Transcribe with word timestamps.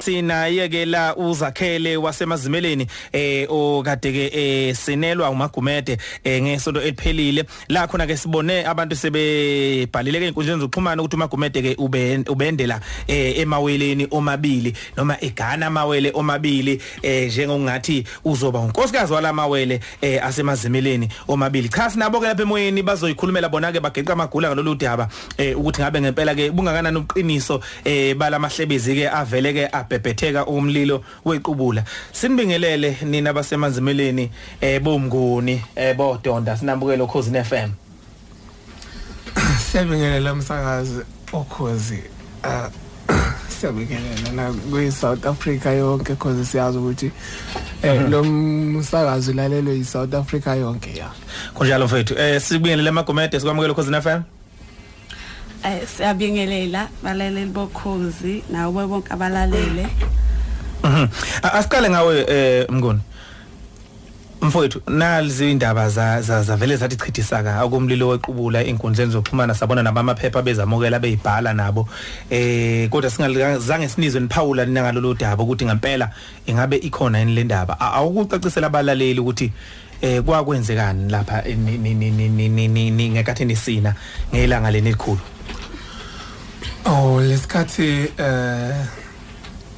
sinaye 0.00 0.68
ke 0.68 0.84
la 0.86 1.16
uzakhele 1.16 1.96
wasemazimeleni 1.96 2.86
eh 3.12 3.46
okade 3.50 4.12
ke 4.12 4.30
eh 4.34 4.74
sinelwa 4.76 5.30
umagumede 5.30 5.98
eh 6.24 6.42
ngesonto 6.42 6.80
eliphelile. 6.80 7.44
La 7.68 7.86
khona 7.86 8.06
ke 8.06 8.16
sibone 8.16 8.66
abantu 8.66 8.96
sebebhalile 8.96 10.18
ke 10.18 10.28
inkundleni 10.28 10.60
zokuxhumana 10.60 11.02
ukuthi 11.02 11.16
umagumede 11.16 11.62
ke 11.62 11.76
ubendela 12.28 12.80
eh 13.06 13.38
emaweleni 13.38 14.08
omabili 14.10 14.74
noma 14.96 15.16
egana 15.20 15.66
amawele 15.66 16.10
omabili 16.14 16.82
eh 17.02 17.28
njengokungathi 17.28 18.04
uzoba 18.24 18.58
unkosikazi 18.58 19.12
walamawele 19.12 19.80
eh 20.00 20.24
asemazimeleni 20.24 21.08
omabili. 21.28 21.68
Cha 21.68 21.90
sinabo 21.90 22.20
ke 22.20 22.26
lapha 22.26 22.42
emoyeni 22.42 22.82
bazoyikhulumela 22.82 23.48
bona 23.48 23.72
ke 23.72 23.80
bageqa 23.80 24.16
amagula 24.32 24.48
ngalolu 24.48 24.74
daba 24.74 25.08
eh 25.38 25.56
ukuthi 25.56 25.82
ngabe 25.82 26.00
ngempela 26.00 26.34
ke 26.34 26.50
bungakanani 26.50 26.96
ubuqiniso 26.98 27.60
eh 27.84 28.14
balamahlebezi 28.14 28.94
ke 28.94 29.08
avele 29.08 29.52
ke 29.52 29.68
abhebhetheka 29.72 30.46
umlilo 30.46 31.04
wequbula. 31.24 31.84
Sinibingelele 32.12 32.98
nina 33.04 33.32
basemanzimeleni 33.32 34.30
eh 34.60 34.80
bomnguni 34.80 35.62
eh 35.76 35.94
bodonda 35.96 36.56
sinambukelo 36.56 37.06
Khosi 37.06 37.30
FM 37.30 37.70
Siyabingelela 39.72 40.32
umsakazi 40.32 41.02
okhozi 41.32 42.02
uh 43.66 43.74
siyabingelela 43.74 44.32
na 44.34 44.52
kwi 44.70 44.92
South 44.92 45.26
Africa 45.26 45.66
yonke 45.66 46.14
cause 46.14 46.44
siyazi 46.44 46.78
ukuthi 46.78 47.10
eh 47.82 48.10
lo 48.10 48.24
msakazi 48.24 49.30
ulalelwe 49.30 49.74
yi 49.74 49.84
South 49.84 50.14
Africa 50.14 50.46
yonke 50.46 50.98
ya 50.98 51.10
kunjalo 51.54 51.86
mfethu 51.86 52.18
eh 52.18 52.40
sibingelele 52.40 52.88
amagomede 52.88 53.40
sikwamukela 53.40 53.74
Khosi 53.74 54.00
FM 54.02 54.22
Eh 55.62 55.86
siyabingelela 55.86 56.88
balaleli 57.02 57.46
bokhozi 57.46 58.42
nawe 58.50 58.86
bonke 58.86 59.12
abalalele. 59.14 59.86
Mhm. 60.82 61.06
Asiqale 61.42 61.90
ngawe 61.90 62.24
eh 62.28 62.66
mnguni. 62.68 63.00
Mfowethu 64.42 64.80
nalizi 64.86 65.50
indaba 65.50 65.88
za 65.88 66.42
zavele 66.42 66.76
zathi 66.76 66.96
chithisa 66.96 67.60
akumlilo 67.60 68.08
wequbula 68.08 68.64
inkundleni 68.64 69.12
zokuxhumana 69.12 69.54
sabona 69.54 69.82
nabamaphepha 69.82 70.42
bezamukela 70.42 70.98
beyibhala 70.98 71.52
nabo. 71.54 71.88
Eh 72.30 72.88
kodwa 72.90 73.10
singalizange 73.10 73.88
sinizwe 73.88 74.20
niphawula 74.20 74.64
nina 74.64 74.82
ngalolu 74.82 75.14
daba 75.14 75.42
ukuthi 75.42 75.64
ngempela 75.64 76.10
ingabe 76.46 76.76
ikhona 76.76 77.18
yini 77.18 77.34
le 77.34 77.44
ndaba. 77.44 77.80
Awukucacisela 77.80 78.66
abalaleli 78.66 79.20
ukuthi 79.20 79.52
eh 80.00 80.22
kwakwenzekani 80.22 81.10
lapha 81.10 81.44
ngekathi 83.12 83.44
nisina 83.44 83.94
ngelanga 84.34 84.70
leni 84.70 84.88
elikhulu? 84.88 85.20
Oh 86.84 87.20
lesikhathi 87.20 88.10
eh 88.18 88.86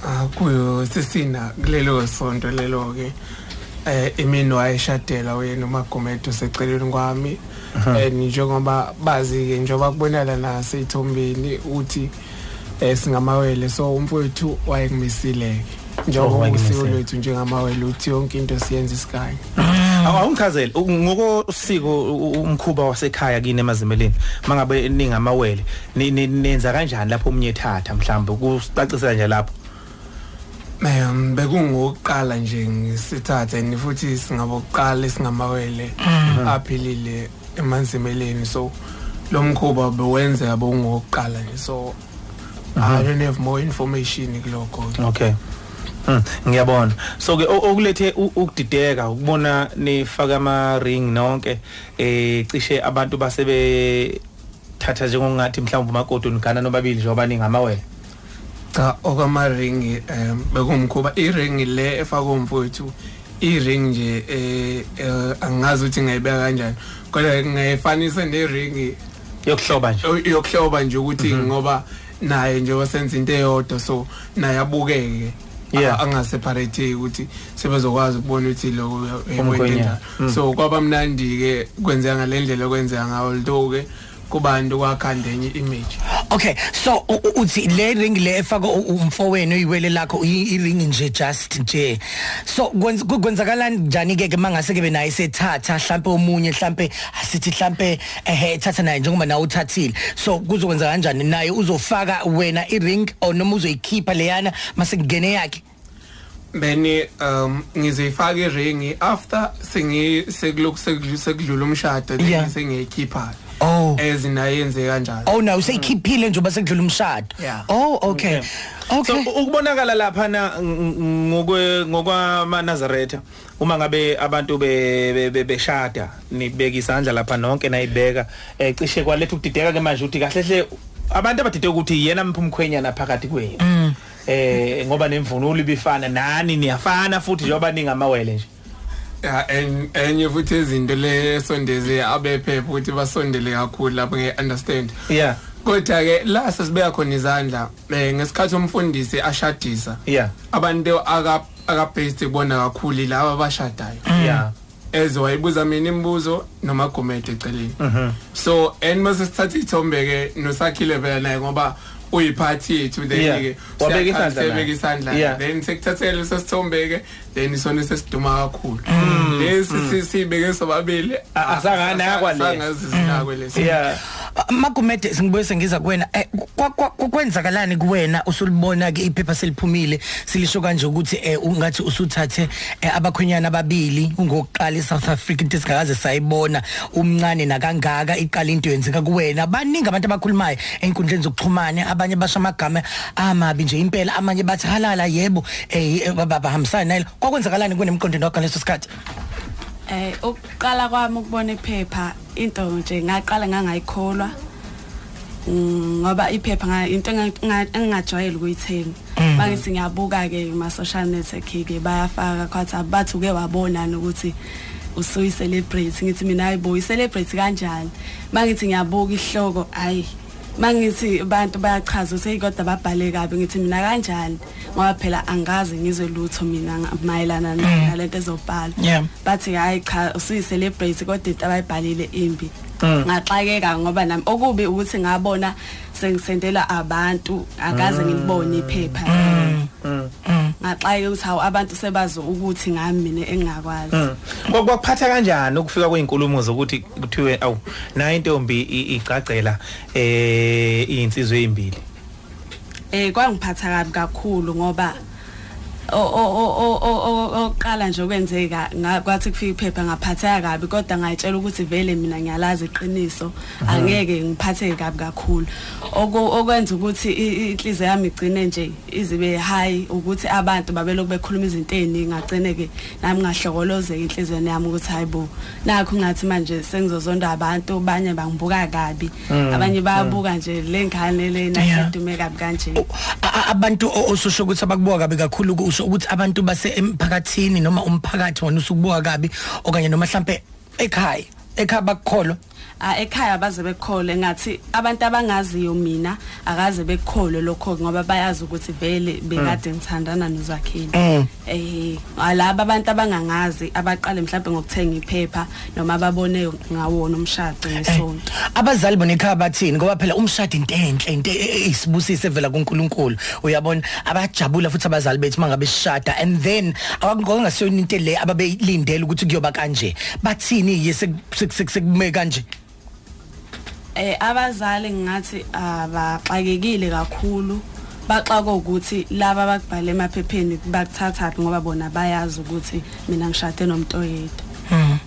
akuyo 0.05 0.87
sisina 0.87 1.53
kulelo 1.63 2.07
sonto 2.07 2.51
lelo 2.51 2.95
ke 2.95 3.13
eh 3.87 4.13
imini 4.17 4.53
wayeshadela 4.53 5.35
wena 5.35 5.67
uMagomedo 5.67 6.33
seceleni 6.33 6.91
kwami. 6.91 7.39
Eh 7.99 8.13
njengoba 8.13 8.95
bazi 9.05 9.47
ke 9.47 9.59
njengoba 9.59 9.91
kubonala 9.91 10.37
la 10.37 10.63
seyithombeni 10.63 11.59
uthi 11.59 12.11
eh 12.81 12.97
singamawele 12.97 13.69
so 13.69 13.95
umfowethu 13.95 14.59
wayengimisile 14.67 15.57
njengoba 16.09 16.51
usiko 16.51 16.87
lwethu 16.87 17.17
njengamawele 17.17 17.85
uthi 17.85 18.11
yonke 18.11 18.39
into 18.39 18.61
siyenza 18.61 18.95
isikanye 18.95 19.37
awungichazele. 20.07 20.73
Ngokosiko 20.77 22.15
umkhuba 22.15 22.85
wasekhaya 22.85 23.41
kini 23.41 23.61
emazimeleni 23.61 24.15
mangabe 24.49 24.89
ningamawele 24.89 25.65
nenza 25.97 26.73
kanjani 26.73 27.11
lapho 27.11 27.29
umnye 27.29 27.49
ethatha 27.49 27.95
mhlawumbe 27.95 28.33
kucacisela 28.33 29.15
nje 29.15 29.27
lapho. 29.27 29.53
Um 30.83 31.37
bekungokuqala 31.37 32.37
nje 32.37 32.69
ngisithathe 32.69 33.63
ni 33.63 33.77
futhi 33.77 34.19
singabokuqala 34.19 35.09
singamawele 35.09 35.91
aphilile 36.47 37.29
emanzimeleni. 37.57 38.47
So 38.47 38.71
lo 39.33 39.43
mkhuba 39.43 39.91
bewenza 39.91 40.57
bongokuqala 40.57 41.43
nje. 41.43 41.59
So 41.59 41.95
I 42.77 43.03
don't 43.03 43.21
have 43.21 43.39
more 43.39 43.63
information 43.63 44.43
kuloko 44.43 45.09
okay. 45.09 45.35
Hmm 46.07 46.23
ngiyabona. 46.49 46.93
So 47.19 47.37
ke 47.37 47.47
okulethe 47.47 48.13
ukudideka 48.17 49.09
ukubona 49.09 49.71
nifaka 49.77 50.37
ama 50.37 50.79
ring 50.79 51.13
nonke 51.13 51.59
eh 51.99 52.47
cishe 52.47 52.83
abantu 52.83 53.17
basebe 53.17 54.21
thatha 54.79 55.07
njengokungathi 55.07 55.61
mhlawumbe 55.61 55.91
umakoti 55.91 56.29
unigana 56.29 56.61
nobabili 56.61 56.97
njengoba 56.97 57.27
ningamawele 57.27 57.83
cha 58.75 58.97
okama 59.05 59.49
ring 59.49 60.03
um 60.11 60.45
bekumkhuba 60.53 61.13
i 61.17 61.31
ring 61.31 61.65
le 61.65 61.99
efaka 61.99 62.23
umfowethu 62.23 62.91
i 63.41 63.59
ring 63.59 63.89
nje 63.89 64.25
eh 64.29 64.85
angazi 65.41 65.85
ukuthi 65.85 66.03
ngayibeka 66.03 66.39
kanjani. 66.39 66.77
Kodwa 67.11 67.45
ngayifanisa 67.45 68.25
ne 68.27 68.47
ring 68.47 68.97
yokuhloba 69.47 69.93
nje. 69.93 70.31
Yokuhloba 70.31 70.83
nje 70.83 70.97
ukuthi 70.97 71.35
ngoba 71.35 71.85
naye 72.23 72.61
nje 72.61 72.73
wasenza 72.73 73.17
into 73.17 73.33
eyodwa 73.33 73.81
so 73.81 74.07
naye 74.37 74.59
abukeke. 74.59 75.33
Angaseparate 75.75 76.95
ukuthi 76.95 77.27
sebezokwazi 77.55 78.19
ukubona 78.19 78.49
ukuthi 78.49 78.71
lo 78.71 79.23
ewenza 79.31 79.99
so 80.35 80.53
kwabamnandi 80.53 81.39
ke 81.39 81.69
kwenzeka 81.83 82.17
ngalendlela 82.17 82.69
kwenzeka 82.69 83.07
ngawo 83.07 83.35
litho 83.35 83.71
ke 83.71 83.87
kubantu 84.31 84.79
kwakhanda 84.79 85.31
enye 85.31 85.49
image. 85.49 85.99
Okay 86.35 86.57
so 86.73 87.05
uthi 87.37 87.69
le 87.69 87.95
ring 87.95 88.19
le 88.19 88.39
efaka 88.39 88.67
umfowenu 88.67 89.55
oyiwele 89.55 89.89
lakho 89.91 90.25
i 90.25 90.59
ring 90.59 90.83
nje 90.83 91.11
just 91.11 91.59
nje. 91.59 91.99
So 92.45 92.71
kwenzakala 92.71 93.71
njani 93.71 94.17
ke 94.17 94.37
mangase 94.37 94.75
ke 94.75 94.81
benaye 94.81 95.11
sethatha 95.11 95.79
mhlambe 95.79 96.11
omunye 96.11 96.51
mhlambe 96.51 96.91
asithi 97.23 97.51
mhlambe 97.51 97.99
ehe 98.25 98.59
thatha 98.59 98.83
naye 98.83 99.01
njengoba 99.01 99.27
nawe 99.27 99.43
uthathile. 99.43 99.95
So 100.17 100.39
kuzokwenza 100.39 100.91
kanjani? 100.91 101.25
Naye 101.25 101.51
uzofaka 101.51 102.25
wena 102.25 102.67
i 102.69 102.79
ring 102.79 103.09
or 103.21 103.35
noma 103.35 103.57
uzoyikhipha 103.57 104.15
leyana 104.15 104.53
mase 104.77 104.97
kungene 104.97 105.33
yakhe? 105.33 105.63
Beni 106.53 107.03
um 107.21 107.65
ngizifaka 107.77 108.39
iring 108.39 108.97
after 109.01 109.53
sengi 109.63 110.25
sekuloko 110.29 110.79
sekudlula 110.79 111.65
umshado 111.65 112.19
sengiyikhipha. 112.49 113.35
Oh. 113.65 113.97
Ezinayenze 113.99 114.87
kanjalo 114.87 115.23
Oh 115.27 115.41
no 115.41 115.57
useyikhiphile 115.57 116.29
nje 116.29 116.41
basekudlula 116.41 116.83
umshado. 116.83 117.27
Oh 117.69 117.99
okay. 118.03 118.43
Okay. 118.91 119.25
So 119.25 119.31
ukubonakala 119.31 119.95
lapha 119.95 120.29
na 120.29 120.63
ngokwe 120.63 121.87
ngokwama 121.87 122.63
Nazareth 122.63 123.15
uma 123.61 123.79
ngabe 123.79 124.19
abantu 124.19 124.59
be 124.59 125.45
beshada 125.45 126.09
nibeka 126.31 126.77
isandla 126.77 127.13
lapha 127.13 127.37
nonke 127.37 127.69
nayibeka 127.69 128.27
ecishe 128.59 129.03
kwaletha 129.03 129.37
ukudideka 129.37 129.73
ke 129.73 129.81
manje 129.81 130.05
uthi 130.05 130.21
kahle 130.21 130.43
hle 130.43 130.67
abantu 131.11 131.41
abadideka 131.41 131.71
ukuthi 131.71 132.07
yena 132.07 132.25
mphumkhwenyana 132.25 132.93
phakathi 132.93 133.29
kwenu. 133.29 133.95
Eh 134.27 134.87
ngoba 134.87 135.09
nemvunulo 135.09 135.61
ibifana 135.61 136.09
nani 136.09 136.57
niyafana 136.57 137.21
futhi 137.21 137.45
njengoba 137.45 137.73
ningamawele 137.73 138.35
nje. 138.35 138.45
Ya 139.25 139.51
enye 139.95 140.29
futhi 140.29 140.59
izinto 140.59 140.95
le 140.95 141.41
sondeze 141.41 142.05
abephepha 142.05 142.69
ukuthi 142.69 142.93
basondele 142.93 143.51
kakhulu 143.53 143.95
lapho 143.95 144.17
nge 144.17 144.35
understand. 144.39 144.93
Yeah 145.09 145.37
kodwa 145.65 146.03
ke 146.05 146.25
la 146.25 146.53
sesibeka 146.53 146.91
khona 146.91 147.15
izandla 147.15 147.71
eh 147.91 148.15
ngesikhathi 148.15 148.55
umfundisi 148.57 149.21
ashadisa 149.21 149.97
yeah 150.07 150.31
abantu 150.53 151.01
aka 151.01 151.41
akabhest 151.67 152.29
bona 152.29 152.59
kakhulu 152.59 153.07
laba 153.07 153.33
abashadayo. 153.33 154.01
Yeah 154.25 154.53
eze 154.95 155.21
wayibuza 155.21 155.65
mina 155.65 155.89
imibuzo 155.89 156.47
noma 156.63 156.89
gomede 156.89 157.33
eceleni 157.33 157.75
so 158.33 158.77
and 158.81 159.03
mase 159.03 159.27
sithatha 159.27 159.59
ithombe 159.59 160.07
ke 160.07 160.41
nosakhile 160.41 160.99
phela 161.01 161.21
naye 161.21 161.41
ngoba 161.41 161.77
uyiphathi 162.13 162.81
yethu 162.81 163.09
then 163.09 163.43
ke 163.43 163.57
wabeka 163.81 164.61
isandla 164.61 165.39
then 165.39 165.63
sekuthathele 165.63 166.25
sesithombe 166.25 166.89
ke 166.89 167.05
then 167.35 167.55
isona 167.55 167.85
sesiduma 167.85 168.37
kakhulu 168.37 168.81
lesi 169.39 170.03
sibeke 170.03 170.55
sobabili 170.55 171.17
asangana 171.35 172.05
yakwale 172.05 172.39
sangazi 172.39 172.87
sinakwe 172.91 173.37
lesi 173.37 173.61
yeah 173.61 173.99
Magumede 174.51 175.15
singibuye 175.15 175.45
sengiza 175.45 175.81
kuwena 175.81 176.09
kwenzakalani 177.11 177.77
kuwena 177.77 178.25
usulibona 178.27 178.93
ke 178.93 179.03
iphepha 179.03 179.35
seliphumile 179.35 180.01
silisho 180.27 180.61
kanje 180.61 180.87
ukuthi 180.87 181.21
ungathi 181.43 181.83
usuthathe 181.83 182.49
abakhwenyana 182.95 183.49
ababili 183.49 184.13
ungokuqala 184.19 184.79
eSouth 184.79 185.09
Africa 185.09 185.43
into 185.43 185.57
esingakaze 185.57 185.95
sayibona 185.95 186.63
umncane 186.95 187.47
nakangaka 187.47 188.17
iqala 188.17 188.51
into 188.51 188.71
yenzeka 188.71 189.03
kuwena. 189.03 189.47
Baningi 189.47 189.89
abantu 189.89 190.07
abakhulumayo 190.07 190.59
einkundleni 190.81 191.23
zokuxhumana 191.23 191.87
abanye 191.87 192.17
basha 192.17 192.41
amagama 192.41 192.83
amabi 193.17 193.65
nje 193.65 193.79
impela 193.79 194.17
amanye 194.17 194.43
bathi 194.43 194.67
halala 194.67 195.07
yebo 195.07 195.45
eh 195.69 196.13
babahambisana 196.13 196.85
nalo 196.85 197.05
kwakwenzakalani 197.25 197.75
kunemqondo 197.75 198.21
wakho 198.21 198.41
leso 198.41 198.59
sikhathi? 198.61 198.89
Eh 199.89 200.13
ukuqala 200.23 200.89
kwami 200.89 201.19
ukubona 201.19 201.53
iphepha 201.53 202.13
into 202.37 202.63
nje 202.71 203.03
ngaqala 203.03 203.49
ngangayikholwa 203.49 204.31
Mm, 205.47 206.01
ngoba 206.01 206.31
iphepha 206.31 206.89
into 206.89 207.11
engingajwayele 207.11 208.37
ukuyithenga. 208.37 208.97
Mangithi 209.37 209.71
ngiyabuka 209.71 210.29
ke 210.29 210.49
kuma 210.51 210.71
social 210.71 211.05
network 211.05 211.45
ke 211.45 211.81
bayafaka 211.81 212.49
kwathi 212.49 212.77
abathi 212.77 213.17
uke 213.17 213.31
wabonani 213.31 213.97
ukuthi 213.97 214.35
usuyi 214.97 215.31
celebrate 215.31 216.01
ngithi 216.05 216.25
mina 216.25 216.45
hayibo 216.45 216.77
i 216.77 216.81
celebrate 216.81 217.37
kanjani? 217.37 217.91
Mangithi 218.33 218.67
ngiyabuka 218.67 219.13
ihloko 219.13 219.67
hayi 219.71 220.07
mangithi 220.59 221.21
abantu 221.21 221.59
bayachaza 221.59 222.17
ukuthi 222.17 222.29
hey 222.31 222.39
kodwa 222.39 222.65
babhale 222.65 223.13
kabi 223.13 223.37
ngithi 223.37 223.59
mina 223.59 223.81
kanjani? 223.81 224.39
Ngoba 224.75 224.95
phela 224.95 225.27
angazi 225.27 225.77
ngizwe 225.77 226.09
lutho 226.09 226.45
mina 226.45 226.79
nga- 226.79 226.93
mayelana 227.05 227.55
nalento 227.57 228.19
ezobhala. 228.19 228.75
Yeah. 228.81 229.05
bathi 229.25 229.55
hayi 229.55 229.81
cha 229.81 230.13
usuyi 230.15 230.43
celebrate 230.43 231.05
kodwa 231.05 231.27
into 231.31 231.47
abayibhalile 231.47 232.09
imbi. 232.13 232.51
Mm. 232.83 233.05
ngaxakeka 233.07 233.79
ngoba 233.79 234.05
nami 234.05 234.23
okubi 234.27 234.67
ukuthi 234.67 234.99
ngabona 234.99 235.55
sengisendela 235.93 236.69
abantu 236.69 237.47
akaze 237.59 238.05
ngilibone 238.05 238.59
iphepha. 238.59 239.05
Ngaxakeka 240.65 241.09
ukuthi 241.11 241.23
hawu 241.25 241.41
abantu 241.43 241.77
sebazi 241.77 242.21
ukuthi 242.21 242.71
ngami 242.71 243.01
mina 243.11 243.27
engingakwazi 243.29 243.97
Mm. 243.97 244.17
Kwa- 244.51 244.65
kwakuphatha 244.65 245.07
kanjani 245.09 245.59
ukufika 245.59 245.89
kweinkulumo 245.89 246.43
zokuthi 246.43 246.79
kuthiwe 246.81 247.39
awu 247.41 247.59
nayo 247.97 248.17
intombi 248.17 248.63
i- 248.63 248.97
igcagcela 248.97 249.59
eh 249.95 250.89
insizwe 250.91 251.39
ezimbili 251.39 251.79
eh 252.93 253.13
kwangiphatha 253.13 253.69
kabi 253.69 253.91
kakhulu 253.91 254.55
ngoba 254.55 254.95
o 254.95 254.95
o 254.95 254.99
o 254.99 255.01
o 255.01 255.01
o 255.01 255.14
oqala 257.45 257.89
nje 257.89 258.03
okwenzeka 258.03 258.71
nga- 258.77 259.01
kwathi 259.01 259.31
kufika 259.31 259.51
iphepha 259.65 259.85
ngaphatheka 259.85 260.41
kabi 260.43 260.67
kodwa 260.67 260.99
ngayitshela 260.99 261.37
ukuthi 261.39 261.65
vele 261.65 261.95
mina 261.95 262.19
ngiyalazi 262.21 262.65
iqiniso. 262.65 263.33
Angeke 263.69 264.21
ngiphatheke 264.23 264.77
kabi 264.77 264.99
kakhulu. 264.99 265.47
Oku- 265.93 266.33
okwenza 266.39 266.75
ukuthi 266.75 267.13
i- 267.13 267.29
i- 267.29 267.51
inhliziyo 267.53 267.89
yami 267.89 268.09
igcine 268.09 268.47
nje 268.47 268.71
izibe 268.93 269.37
high 269.37 269.87
ukuthi 269.91 270.29
abantu 270.29 270.73
babelokhu 270.73 271.09
bekhuluma 271.11 271.47
izinto 271.47 271.75
eziningi 271.77 272.07
ngagcine 272.09 272.55
ke 272.55 272.69
nami 273.03 273.23
ngahlokolozeka 273.23 274.01
inhliziyweni 274.01 274.49
yami 274.49 274.67
ukuthi 274.67 274.89
hayibo 274.93 275.29
nakho 275.65 275.97
ngathi 275.97 276.27
manje 276.27 276.63
sengizozonda 276.63 277.31
abantu 277.31 277.77
abanye 277.77 278.15
bangibuka 278.15 278.67
kabi. 278.67 279.11
Abanye 279.31 279.81
bayabuka 279.81 280.37
nje 280.37 280.63
lengane 280.63 281.31
lena 281.31 281.65
Yeah. 281.65 281.85
sedume 281.93 282.17
kabi 282.17 282.37
kanje. 282.37 282.73
A- 283.23 283.29
a- 283.29 283.47
abantu 283.51 283.87
o- 283.89 284.11
osusho 284.13 284.43
ukuthi 284.45 284.65
abakubuka 284.65 284.99
kabi 284.99 285.17
kakhulu 285.17 285.55
kusho 285.75 285.85
ukuthi 285.85 286.07
abantu 286.09 286.43
base 286.43 286.69
emphakathini 286.77 287.61
noma 287.61 287.83
umphakathi 287.85 288.45
wona 288.45 288.59
usukubuka 288.59 289.03
kabi 289.03 289.31
okanye 289.65 289.89
noma 289.89 290.07
mhlambe 290.07 290.43
ekhaya 290.79 291.25
ekhaya 291.57 291.83
bakukholwa. 291.83 292.37
Ekhaya 292.99 293.39
baze 293.39 293.63
bekhole 293.63 294.17
ngathi 294.17 294.61
abantu 294.73 295.05
abangaziyo 295.05 295.75
mina 295.75 296.17
akaze 296.47 296.85
bekhole 296.85 297.41
lokho 297.41 297.79
ngoba 297.81 298.03
bayazi 298.03 298.45
ukuthi 298.45 298.73
vele 298.73 299.21
bekade 299.23 299.71
ngithandana 299.73 300.29
nozakhini 300.29 300.91
Mm. 300.95 301.27
eh 301.47 301.99
alaba 302.19 302.63
abantu 302.63 302.91
abangangazi 302.91 303.71
abaqale 303.75 304.21
mhlawumbe 304.21 304.51
ngokuthenga 304.51 304.97
iphepha 304.97 305.47
noma 305.77 305.99
babone 305.99 306.49
ngawona 306.73 307.17
umshado 307.17 307.71
ngesonto 307.71 308.33
abazali 308.55 308.97
bona 308.97 309.13
ekhaya 309.13 309.37
bathini? 309.37 309.79
Ngoba 309.79 309.97
phela 309.97 310.15
umshado 310.17 310.57
into 310.57 310.75
enhle 310.75 311.13
into 311.13 311.31
e- 311.31 311.35
e- 311.35 311.71
isibusise 311.71 312.27
evela 312.29 312.51
kuNkulunkulu 312.51 313.17
uyabona? 313.43 313.83
Abajabula 314.05 314.71
futhi 314.71 314.87
abazali 314.87 315.19
bethu 315.19 315.41
mangabe 315.41 315.67
sishada 315.67 316.15
and 316.21 316.41
then 316.43 316.75
abakungasiyona 317.01 317.79
into 317.79 317.99
le 317.99 318.17
ababeyilindele 318.17 319.05
ukuthi 319.05 319.27
kuyoba 319.27 319.53
kanje. 319.53 319.95
Bathini 320.23 320.87
yese 320.87 321.09
sekume 321.33 322.13
kanje? 322.13 322.45
Eh 323.95 324.17
abazali 324.21 324.91
ngingathi 324.91 325.45
abaxakekile 325.53 326.91
kakhulu. 326.91 327.61
Baxaka 328.09 328.53
ukuthi 328.53 329.07
laba 329.11 329.43
abakubhale 329.43 329.91
emaphepheni 329.91 330.59
bakuthathaphi 330.67 331.41
ngoba 331.41 331.61
bona 331.61 331.91
bayazi 331.91 332.41
ukuthi 332.41 332.83
mina 333.09 333.29
ngishade 333.29 333.67
nomuntu 333.67 333.97
oyedwa 333.97 334.45
Mm. 334.71 334.99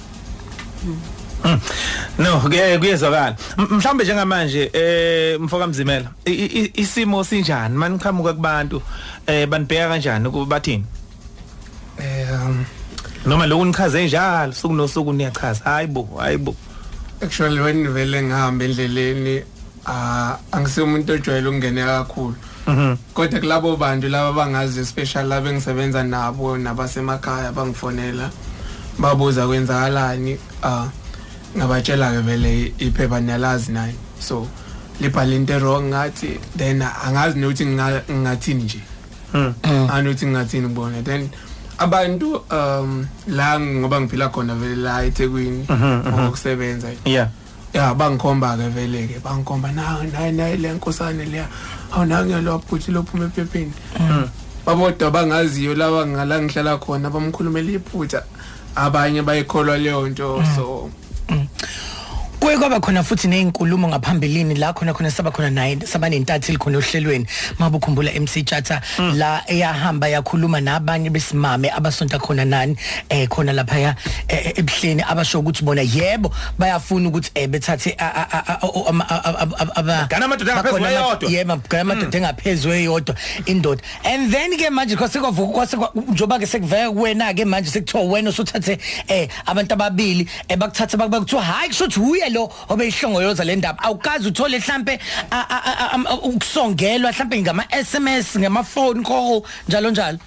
No 2.19 2.39
kuye 2.39 2.77
kuyezwakala. 2.79 3.35
M- 3.57 3.67
mhlawumbe 3.77 4.03
njengamanje 4.03 4.69
eh 4.73 5.39
mfoka 5.39 5.67
mzimela 5.67 6.09
isimo 6.73 7.23
sinjani? 7.23 7.77
Maniqhamuka 7.77 8.33
kubantu 8.33 8.81
eh 9.27 9.47
banibheka 9.47 9.89
kanjani 9.89 10.27
ukuba 10.27 10.45
bathini? 10.45 10.85
Um 11.99 12.65
noma 13.25 13.45
lokhu 13.47 13.65
nichaze 13.65 14.05
njalo 14.05 14.53
suku 14.53 14.73
nosuku 14.73 15.13
niyachaza. 15.13 15.63
Hayibo 15.63 16.09
hayibo 16.19 16.55
actually 17.21 17.59
when 17.59 17.87
vele 17.93 18.21
ngihamba 18.23 18.65
endleleni 18.65 19.41
ah 19.85 20.37
angisiyo 20.51 20.85
umuntu 20.85 21.13
ojwayele 21.13 21.47
ukungena 21.49 21.85
kakhulu. 21.85 22.35
Mhm. 22.67 22.95
Kodwa 23.13 23.39
kulabo 23.39 23.77
bantu 23.77 24.09
laba 24.09 24.33
bangazi 24.33 24.79
especially 24.79 25.27
laba 25.29 25.49
engisebenza 25.49 26.03
nabo 26.03 26.57
nabasemakhaya 26.57 27.51
bangifonela 27.51 28.29
babuza 28.99 29.47
kwenzakalani 29.47 30.37
ah 30.63 30.87
ngabatshela 31.57 32.11
ke 32.11 32.21
vele 32.21 32.73
iphepha 32.79 33.19
niyalazi 33.21 33.71
nayo 33.71 33.93
so 34.19 34.47
libhala 35.01 35.35
into 35.35 35.59
wrong 35.59 35.83
ngathi 35.89 36.39
then 36.57 36.81
angazi 36.81 37.39
nokuthi 37.39 37.65
nginga- 37.65 38.03
ngingathini 38.11 38.63
nje. 38.63 38.79
Mm. 39.33 39.53
anokuthi 39.91 40.25
ngingathini 40.25 40.67
kubona. 40.67 41.01
Then 41.03 41.29
abantu 41.77 42.41
um 42.51 43.05
la 43.27 43.59
ngoba 43.59 44.01
ngiphila 44.01 44.29
khona 44.29 44.55
vele 44.55 44.75
la 44.75 45.05
eThekwini 45.05 45.65
Mhm, 45.69 46.01
mhm. 46.05 46.19
ngokusebenza. 46.21 46.87
Yeah. 47.05 47.29
Ya 47.73 47.93
bangikhomba 47.93 48.57
ke 48.57 48.69
vele 48.69 49.07
ke 49.07 49.19
bangikhomba 49.23 49.71
na 49.71 50.03
nayi 50.03 50.31
nayi 50.31 50.57
le 50.57 50.73
nkosane 50.73 51.25
leya 51.25 51.47
awunangelo 51.91 52.57
bhuti 52.69 52.91
lophuma 52.91 53.25
ephepheni. 53.25 53.71
Mm. 53.99 54.27
babodwa 54.65 55.11
bangaziyo 55.11 55.75
laba 55.75 56.05
ngala 56.05 56.41
ngihlala 56.41 56.77
khona 56.77 57.09
bamkhulumela 57.09 57.71
iphutha. 57.71 58.23
Abanye 58.75 59.21
bayikholwa 59.21 59.77
leyo 59.77 60.07
nto 60.09 60.43
so 60.55 60.89
Kuye 62.47 62.57
kwaba 62.57 62.79
khona 62.79 63.03
futhi 63.03 63.27
nezinkulumo 63.27 63.87
ngaphambilini 63.89 64.55
la 64.55 64.71
khona 64.71 64.93
khona 64.93 65.11
saba 65.11 65.31
khona 65.31 65.49
naye 65.51 65.75
sabanentatheli 65.85 66.57
khona 66.57 66.77
ohlelweni. 66.77 67.25
Mabukhumbula 67.59 68.11
MC 68.21 68.45
Chatha 68.45 68.81
la 69.15 69.43
eyahamba 69.47 70.07
yakhuluma 70.07 70.61
nabanye 70.61 71.09
besimame 71.09 71.69
abasonta 71.69 72.17
khona 72.19 72.45
nani 72.45 72.77
eh 73.09 73.27
khona 73.27 73.51
lapha 73.51 73.77
ya 73.79 73.95
eh, 74.29 74.53
ebuhleni 74.55 75.03
abasho 75.03 75.39
ukuthi 75.41 75.65
bona 75.65 75.81
yebo 75.81 76.31
bayafuna 76.57 77.09
ukuthi 77.09 77.31
eh 77.35 77.47
bethathe 77.49 77.95
a- 77.99 78.15
a- 78.15 78.27
a- 78.31 78.43
a- 78.47 78.59
o- 78.63 78.85
ama- 78.87 79.05
a- 79.09 79.23
a- 79.25 79.47
a- 79.59 79.75
aba 79.75 80.07
Gana 80.09 80.25
amadoda 80.25 80.53
angaphezu 80.53 80.79
bakhona 80.79 80.99
ama- 80.99 81.15
kweyodwa. 81.17 81.31
yebo 81.31 81.55
gana 81.69 81.81
amadoda 81.81 82.17
engaphezulu 82.17 82.73
eyodwa 82.73 83.15
indoda. 83.45 83.81
And 84.05 84.31
then 84.31 84.55
ke 84.57 84.69
manje 84.71 84.95
kwase 84.95 85.19
kwavuka 85.19 85.51
kwase 85.53 85.75
kwa- 85.77 85.91
njoba 86.11 86.39
ke 86.39 86.45
sekuveka 86.47 86.91
kuwena 86.91 87.33
ke 87.35 87.43
manje 87.45 87.69
sekuthiwa 87.69 88.03
wena 88.03 88.29
usuthathe 88.29 88.77
eh 89.09 89.27
abantu 89.45 89.73
ababili 89.73 90.25
ebakuthatha 90.47 90.95
bakuthiwa 90.97 91.43
hayi 91.43 91.69
kushuthi 91.69 91.99
uye 91.99 92.29
lo 92.37 92.51
obeyihlongoloza 92.69 93.43
le 93.43 93.55
ndaba. 93.55 93.83
Awukazi 93.83 94.27
uthole 94.27 94.59
mhlambe 94.59 94.99
ukusongelwa 96.23 97.11
mhlambe 97.11 97.41
ngama 97.41 97.63
SMS 97.83 98.37
ngama 98.37 98.63
phone 98.63 99.03
call 99.03 99.41
njalo 99.67 99.89
njalo. 99.89 100.19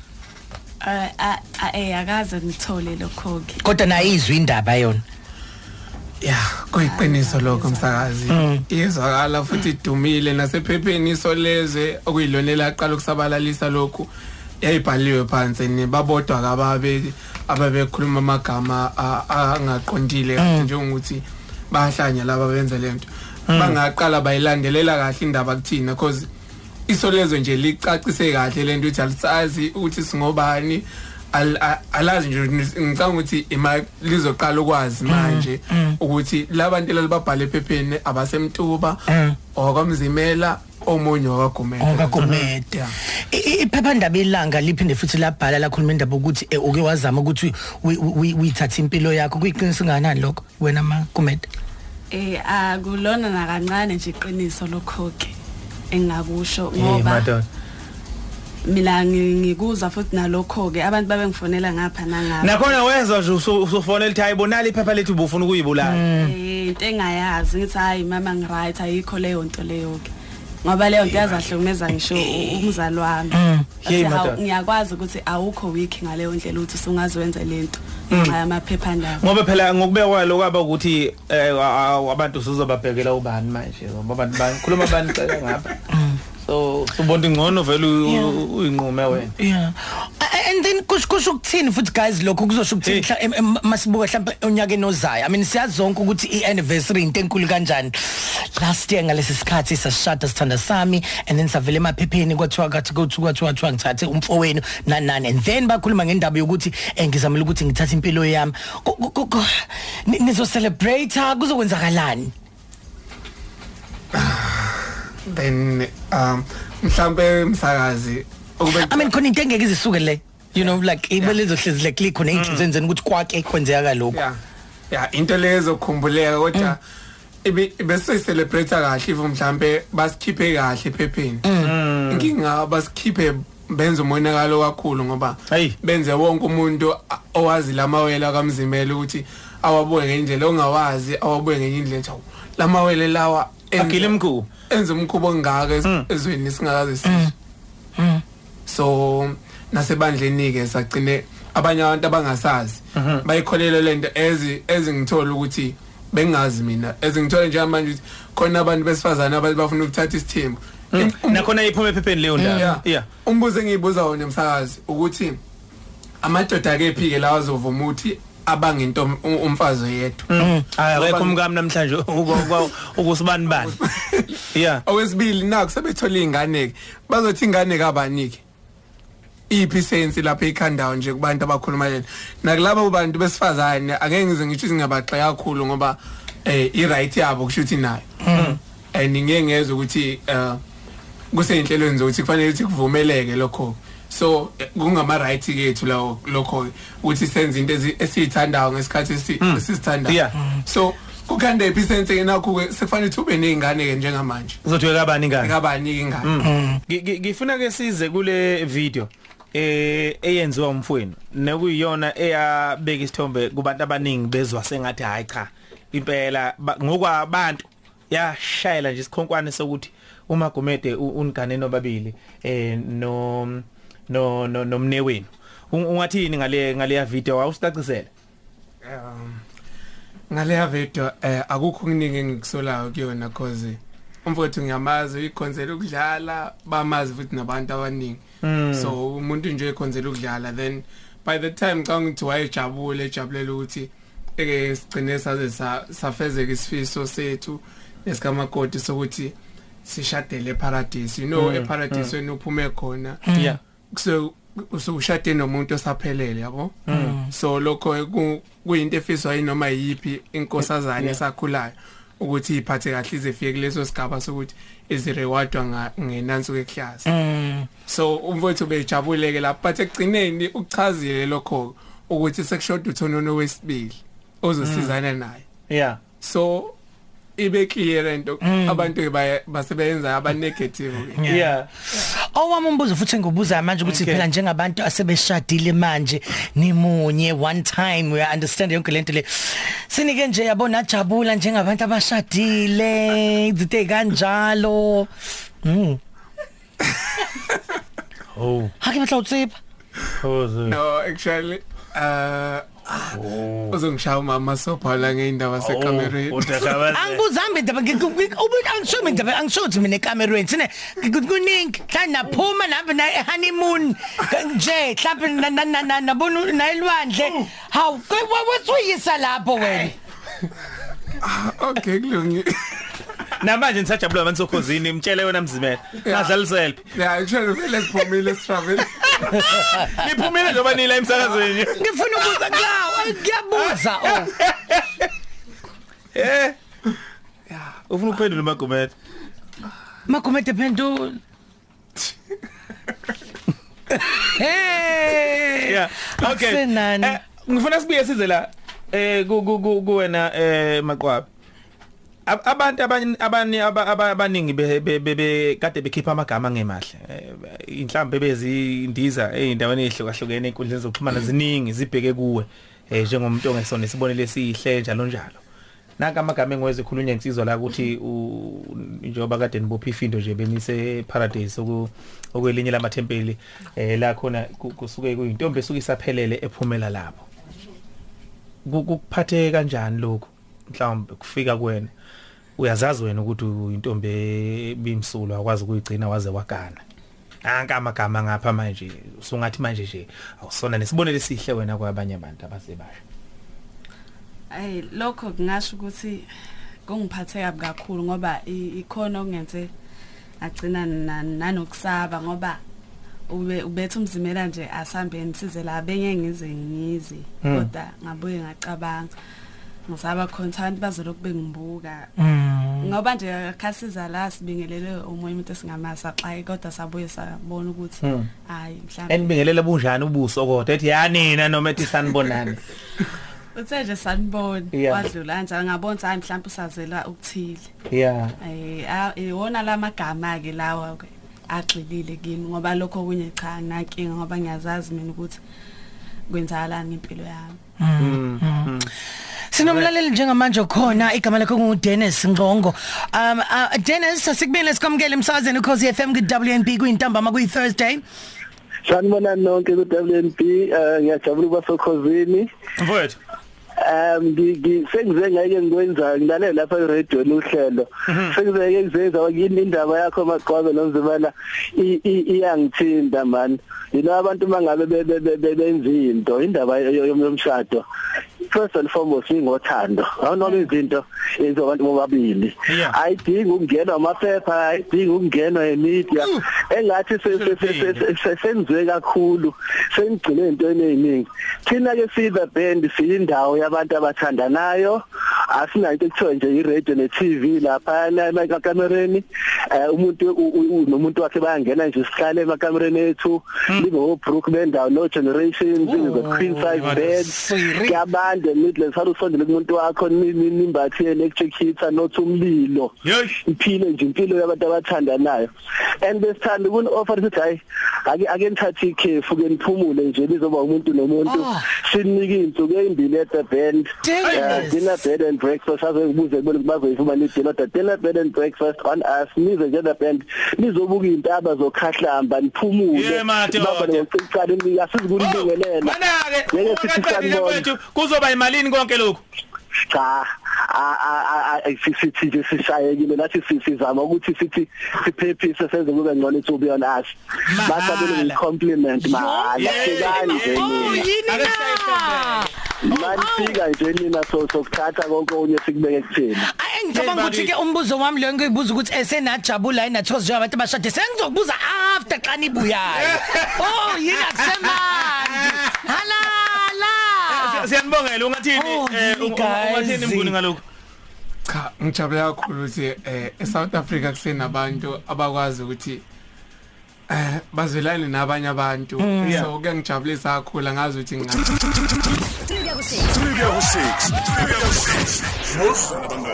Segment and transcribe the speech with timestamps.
[1.75, 3.63] Eh akaze ngithole lokho ke.
[3.63, 5.01] Kodwa nayizwe indaba yona.
[6.21, 6.37] Ya
[6.73, 8.33] kuyiqiniso lokho msakazi.
[8.69, 14.09] Izwakala futhi idumile nasephepheni isolezwe okuyilona elaqala ukusabalalisa lokhu
[14.61, 17.13] yayibhaliwe phansi ni babodwa kababe
[17.49, 18.93] ababekhuluma amagama
[19.29, 21.23] angaqondile kahle njengokuthi
[21.73, 23.09] bahlanya laba benze lento
[23.47, 26.27] bangaqala bayilandelela kahle indaba kuthina because
[26.89, 30.83] isolezwe nje licacise kahle lento ukuthi alisazi ukuthi singobani
[31.93, 32.41] alazi nje
[32.81, 35.61] ngicabanga ukuthi ima lizoqala ukwazi manje
[36.01, 38.97] ukuthi labantu lalibabhala ephepheni abasemtuba
[39.57, 42.89] okwamzimela omunye wakagumela ongagomede Yeah.
[43.63, 47.53] iphephandaba ilanga liphinde futhi labhala lakhuluma indaba ukuthi eh, uke wazama ukuthi
[47.85, 49.39] wi- wi- uyithathe impilo yakho.
[49.39, 51.49] Kuyiqinisa nganani lokho wena magumede?
[52.11, 55.29] Eh akulona nakancane nje iqiniso lokho ke
[55.91, 57.45] engakusho Eh ngoba madoda
[58.67, 62.45] mina ngi- ngikuza futhi nalokho ke abantu babengifonela ngapha nangapha.
[62.47, 65.97] Nakhona wezwa nje usu- usufonela ukuthi hayibonala iphepha lethu ubufuna ukuyibulala.
[65.97, 70.11] Eh, into engayazi ngithi hayi mama ngiright ayikho leyo nto leyo ke
[70.67, 73.31] ngoba leyo nto yazahlukumeza ngisho u- umzali wami.
[73.81, 77.81] Hey, Athi, "Hawu, madam." ngiyakwazi ukuthi awukho weak ngaleyo ndlela ukuthi usungaziwenza lento
[78.13, 79.21] ngenxa yamaphephandaba.
[79.25, 84.39] Ngoba phela ngokubekwa lo kwaba ukuthi eh, a- a- abantu sizobabhekela ubani manje ngoba abantu
[84.39, 85.77] bakhuluma abantu cela ngapha
[86.51, 89.73] so ubona ingcono vele uyinqume wena Yeah.
[90.51, 92.77] And then kusho ukuthini futhi guys lokho kuzosho
[93.21, 95.25] em- masibuka mhlawumbe onyakeni ozayo.
[95.27, 97.93] I mean siyazi zonke ukuthi i-anniversary into enkulu kanjani.
[98.61, 103.53] Last year ngalesi sikhathi sasishada sithanda sami and then savela emaphepheni kwathiwa kathi kuthiwa kwathiwa
[103.53, 108.53] kwathiwa ngithathe umfowenu nanani and then bakhuluma ngendaba yokuthi eh, ngizamela ukuthi ngithathe impilo yami.
[110.07, 112.33] Nizo celebrate kuzokwenzakalani?
[115.35, 116.45] Then um
[116.83, 118.27] mhlambe umsakazi
[118.61, 120.21] ukube I mean khona into engeke izisuke le.
[120.55, 124.17] You know like ibe lezohlezi le click khona inhliziyo enzeni ukuthi kwake kwenzeka lokho.
[124.17, 124.35] yeah.
[124.91, 126.79] Yeah into lezo kukhumbuleka kodwa
[127.45, 131.41] ibe bese celebrate kahle if mhlambe basikhiphe kahle ephepheni.
[132.13, 133.35] Inkinga basikhiphe
[133.71, 135.37] benze umonakalo kakhulu ngoba
[135.83, 136.95] benze wonke umuntu
[137.35, 139.25] owazi lamawela kamzimela ukuthi
[139.63, 142.23] awabuye ngendlela ongawazi awabuye ngenye indlela ethi "Hawu,
[142.59, 147.33] lamawele lawa agile mkhubu enza umkhubo ongaka ez- ezweni singakaze sizwe
[148.67, 149.31] so
[149.73, 151.25] nasebandleni ke sagcine
[151.55, 152.75] abanye abantu abangasazi.
[153.25, 155.75] Bayikholelwa lento ezi ezingithola ukuthi
[156.13, 156.95] bengazi mina.
[157.01, 158.03] Ezingithola njengamanje ukuthi
[158.35, 160.59] khona abantu besifazana abathi bafuna ukuthatha isithembu
[160.93, 162.81] Um- nakhona iphuma ephepheni leyo ndaba.
[162.85, 163.05] Yeah.
[163.27, 165.33] Umbuzo engiyibuza wona emsakazi ukuthi
[166.23, 168.19] amadoda kephi ke lawa azovuma ukuthi
[168.53, 170.37] abangento umfazi yedwa
[170.77, 171.97] hayi akekho Ngoba- umkami namhlanje
[172.97, 173.73] ukusibani bani?
[174.55, 174.83] Yeah.
[174.87, 176.75] Okwesibili naku sebethola ingane ke
[177.09, 178.39] bazothi ingane kabanike
[179.51, 182.05] iphi sense lapha ekhandayo nje kubantu abakhuluma lena
[182.43, 185.97] nakulabo bantu besifazane angeke ngize ngisho singabaxaya kakhulu ngoba
[186.45, 188.03] eh i right yabo kusho ukuthi nayo.
[188.93, 190.55] And ngeke ngezwe ukuthi eh
[191.35, 193.75] kuseyinhlelweni zokuthi kufanele ukuthi kuvumeleke lokho
[194.11, 196.67] so kungama right kethu lawo lokho
[197.03, 200.31] ukuthi senze into esiyithandayo ngesikhathi esi- esisithandayo.
[200.65, 200.95] So
[201.27, 204.57] kukhanda iphi sense ke nakho ke sekufanele ube nezingane ke njengamanje.
[204.65, 205.49] Uzothi kabani ngani?
[205.49, 209.09] Ngabaniki ingane Ngi- ngi- ngifuna ke size kule video
[209.55, 215.49] eh eyenziwa umfweni nekuyiyona eyabeka isithombe kubantu abaningi bezwa sengathi hayi cha
[215.93, 217.67] impela ba- ngokwabantu
[218.11, 219.91] yashayela nje isikhonkwane sokuthi
[220.29, 223.63] umagumede u- unigane nobabili eh no
[224.11, 225.25] no no nomnewenu.
[225.73, 228.09] Un- ungathini ngale ngale video awusicacisela
[228.85, 229.35] um
[230.33, 233.79] ngaleya video eh akukho kuningi engikusolayo kuyona cause
[234.27, 238.19] umfowethu ngiyamazi ikhonzela ukudlala bamazi futhi nabantu abaningi.
[238.83, 240.83] So umuntu nje ekhonzela ukudlala then
[241.27, 243.91] by the time xa ngithi wayejabule ejabulela ukuthi
[244.37, 247.61] eke sigcine saze sa- safezeka isifiso sethu
[248.07, 249.33] nesikamakoti sokuthi
[249.83, 251.23] sishadele eparadise.
[251.23, 253.17] You know eparadise when uphume khona.
[253.39, 253.59] Yeah.
[253.97, 254.35] So
[254.73, 256.71] usushade nomuntu osaphelele yabo?
[257.31, 261.73] So lokho ku- kuyinto efiswa yinoma yipi inkosazana esakhulayo
[262.21, 264.55] ukuthi iphathe kahle ize fike kuleso sigaba sokuthi
[264.89, 267.07] izirewardwa ngenansuku eklass
[267.87, 271.75] so umfowethu bejabuleke lapho but ekugcineni ukuchazile lokho
[272.11, 273.95] ukuthi sekushoda uthonono wesibili
[274.43, 275.43] ozosizana naye.
[275.69, 275.99] Yeah.
[276.21, 276.75] So
[277.41, 278.39] ibe clear into
[278.71, 281.67] abantu ke baya- basebenza aba negative ke yeah
[282.35, 284.15] Owami umbuzo futhi engibuza manje ukuthi Okay.
[284.15, 286.21] phela njengabantu asebeshadile manje
[286.57, 289.25] nimunye one time we understand yonke lento le.
[289.89, 295.07] Sinike nje yabona jabula njengabantu abashadile izinto ezikanjalo
[295.65, 295.99] mm
[298.41, 298.71] oh.
[298.79, 299.59] Hake batla utsipa
[300.25, 301.59] oh no actually
[301.97, 302.61] uh
[303.73, 309.97] uzongishaya umama sobhala ngeindaba sekamereni utakabaze angibuzambe indaba ubuthi angisho mina indaba angisho ukuthi mina
[309.97, 310.69] ekamerweni sine
[311.29, 311.83] kuningi.
[311.89, 313.95] Hlana naphuma nabo na honeymoon
[314.55, 317.47] nje mhlawumbe nabona nayilwandle.
[317.71, 318.01] Hawu
[318.51, 319.91] wesuyisa lapho wena.
[321.61, 322.45] Okay kulungi
[323.43, 325.79] namanje nisajabula abantu sokhozini imtshele wena mzimela
[326.09, 328.81] ngadlalisela yeah actually vele siphumile sitravel
[330.07, 331.61] niphumile njoba nila emsakazweni.
[331.81, 333.95] Ngifuna ukubuza ngawo ngiyabuza
[336.15, 336.55] eh
[337.91, 338.93] ufuna ukuphendula magumede
[340.07, 341.13] magumede phendula
[344.39, 345.91] hey yeah
[346.33, 346.55] okay.
[346.63, 347.19] Eh,
[347.51, 348.51] ngifuna sibuye size la
[348.93, 351.30] eh ku ku ku- kuwena eh maqwabi Ab-
[352.27, 357.81] abantu abanye abanye aba- aba- abaningi be- be- be- be- kade bekhipha amagama ngemahle Eh,
[357.81, 362.45] inhlambe bezindiza eindaweni ehlukahlukene enkundleni zokuxhumana ziningi zibheke kuwe
[362.91, 365.39] eh njengomuntu ongesona isibonelo esihle njalo njalo.
[365.99, 368.65] Naka amagama engweze khulunywa insizwa la ukuthi u-
[369.03, 371.89] njengoba kade nibopha ifindo nje benise paradise oku
[372.35, 373.37] okwelinye lamathempeli
[373.77, 377.25] eh la khona ku- kusuke kuyintombi esuke isaphelele ephumela lapho
[378.71, 380.29] Ku- kukuphathe kanjani lokho
[380.71, 381.89] mhlawumbe kufika kuwena
[382.59, 384.09] uyazazi wena ukuthi uyintombi
[384.71, 386.81] ebimsulwa akwazi ukuyigcina waze wagana
[387.43, 390.07] anka amagama ngapha manje usungathi manje nje
[390.43, 393.03] awusona nesibonelo esihle wena kwabanye abantu abasebasha
[394.51, 396.25] Ay lokho kungasho ukuthi
[396.87, 399.69] kungiphathe kabi kakhulu ngoba i- ikhona okungenze
[400.41, 402.59] agcina na- nanokusaba ngoba
[403.31, 407.57] ube ubethe umzimela nje asambeni size la benye ngize ngizi Hmm.
[407.57, 409.15] kodwa ngabuye ngacabanga.
[409.91, 412.85] Ngisaba khona abantu bazoloku bengibuka Mm.
[412.89, 418.27] ngoba nje akhasiza la sibingelele umoya umuntu esingamasa xaye kodwa sabuye sabona ukuthi Hmm.
[418.49, 422.57] hayi mhlawumbe enibingelela bunjani ubuso kodwa ethi yanina noma ethi sanibonani
[423.61, 424.93] uthe nje sanibona Yeah.
[424.95, 427.61] wadlula kanjalo ngabona ukuthi hayi mhlawumbe usazela ukuthile
[427.91, 431.07] yeah eh a- iwona lamagama ke lawa ke
[431.49, 435.39] agxilile kimi ngoba lokho kunye cha nginankinga ngoba ngiyazazi mina ukuthi
[436.31, 438.81] kwenzakalani ngempilo yami Mm.
[439.51, 442.75] Sinomlaleli njengamanje khona igama lakho ngu Dennis Ngqongo.
[443.15, 447.99] Um uh, Dennis asikubele sikwamukele emsakazweni ukhosi FM ku WNB kuyintambama kuyi Thursday.
[448.89, 452.51] Sanibona nonke ku WNP eh ngiyajabula ukuba sokhosini
[452.83, 453.17] mfowethu
[453.81, 457.87] um ngi sengize ngeke ngikwenza ngilalela lapha e-radio uhlelo.
[458.35, 461.33] Sengize ngeke ngizenza yini indaba yakho maqwabe nomzimana
[462.05, 463.59] iyangithinta man.
[463.93, 467.85] Yino abantu mangabe be- be- be- be- benza into indaba yo- yomshado
[468.51, 470.05] first and foremost ingothando.
[470.23, 471.05] Awunoma izinto
[471.39, 472.55] enziwa abantu bobabili
[472.93, 476.25] ayidingi ukungenwa amaphepha ayidingi ukungenwa emedia.
[476.71, 477.39] Engathi se-
[478.23, 479.55] se- senziwe kakhulu
[479.97, 481.29] sengigcine entweni eziningi
[481.67, 485.03] thina ke siza band siyindawo yabantu abathandanayo
[485.51, 489.23] asinayo into ekuthiwa nje i-radio ne-TV lapha emakamereni.
[489.71, 493.43] Eh umuntu u- u- u- nomuntu wakhe bayangena nje sihlale emakamereni ethu.
[493.83, 497.79] Libe obrook bendawo no generations izo queen size bed Siri.
[497.79, 502.91] kuyabande midlands halu sondele kumuntu wakho ni- ni- nimbathi electric heater not umlilo.
[503.05, 505.49] Yesh iphile nje impilo yabantu abathandanayo.
[506.03, 507.61] And besithanda ukuni offer ukuthi hayi
[508.05, 511.45] ake ake nithathe ikhefu ke niphumule nje lizoba umuntu nomuntu.
[511.45, 511.63] Ah.
[511.93, 513.89] sinike insuku ezimbili at the band.
[514.05, 514.35] Dennis.
[514.35, 518.33] Eh, dinner bed and breakfast aze ngibuze kubona ukuthi bazoyifumana idinner the dinner bed and
[518.33, 520.25] breakfast on us nize nje the band
[520.59, 523.65] nizobuka intaba zokhahlamba niphumule Yeah, madoda.
[523.65, 527.41] baba ngocicana nika sizikulibingelela manake Ngeke sithi ungaqedile sanibona.
[527.61, 529.21] mfowethu kuzoba imalini konke lokhu
[529.89, 530.40] cha a- a- a- a-
[531.85, 534.69] sithi nje sishayekile nathi si- sizama ukuthi sithi
[535.05, 537.07] siphephise senze kube ngcono to be on us
[537.57, 537.81] Mahhala.
[537.81, 540.63] basabele ngicompliment mahala Yeah, sekanje yeah.
[540.63, 541.51] Oh nina yini Ake na?
[541.51, 547.99] sishayishe manifika nje nina so sokuthatha konke okunye sikubeke kuthina Ay ngicabanga ukuthi ke umbuzo
[547.99, 551.55] wami lo ngiyibuza ukuthi esenajabula yini nathozi njengabantu abashade sengizokubuza
[551.97, 553.19] after xa nibuyayo.
[553.61, 555.41] Oh yini akusemandi.
[555.87, 556.40] Halala.
[557.71, 560.13] Siyanibongela ungathini Oh, eh, yini, unga- ungathini guys.
[560.13, 560.61] mbuni ngalokho
[561.53, 566.01] cha ngijabula kakhulu ukuthi eh eSouth Africa kusenabantu abakwazi ukuthi
[567.11, 568.99] eh bazwelane nabanye abantu
[569.41, 575.23] so kuyangijabulisa kakhulu ngazi ukuthi ngingathi 3 kuya ku 6 3 kuya ku 6
[575.59, 576.30] Musa Bandanga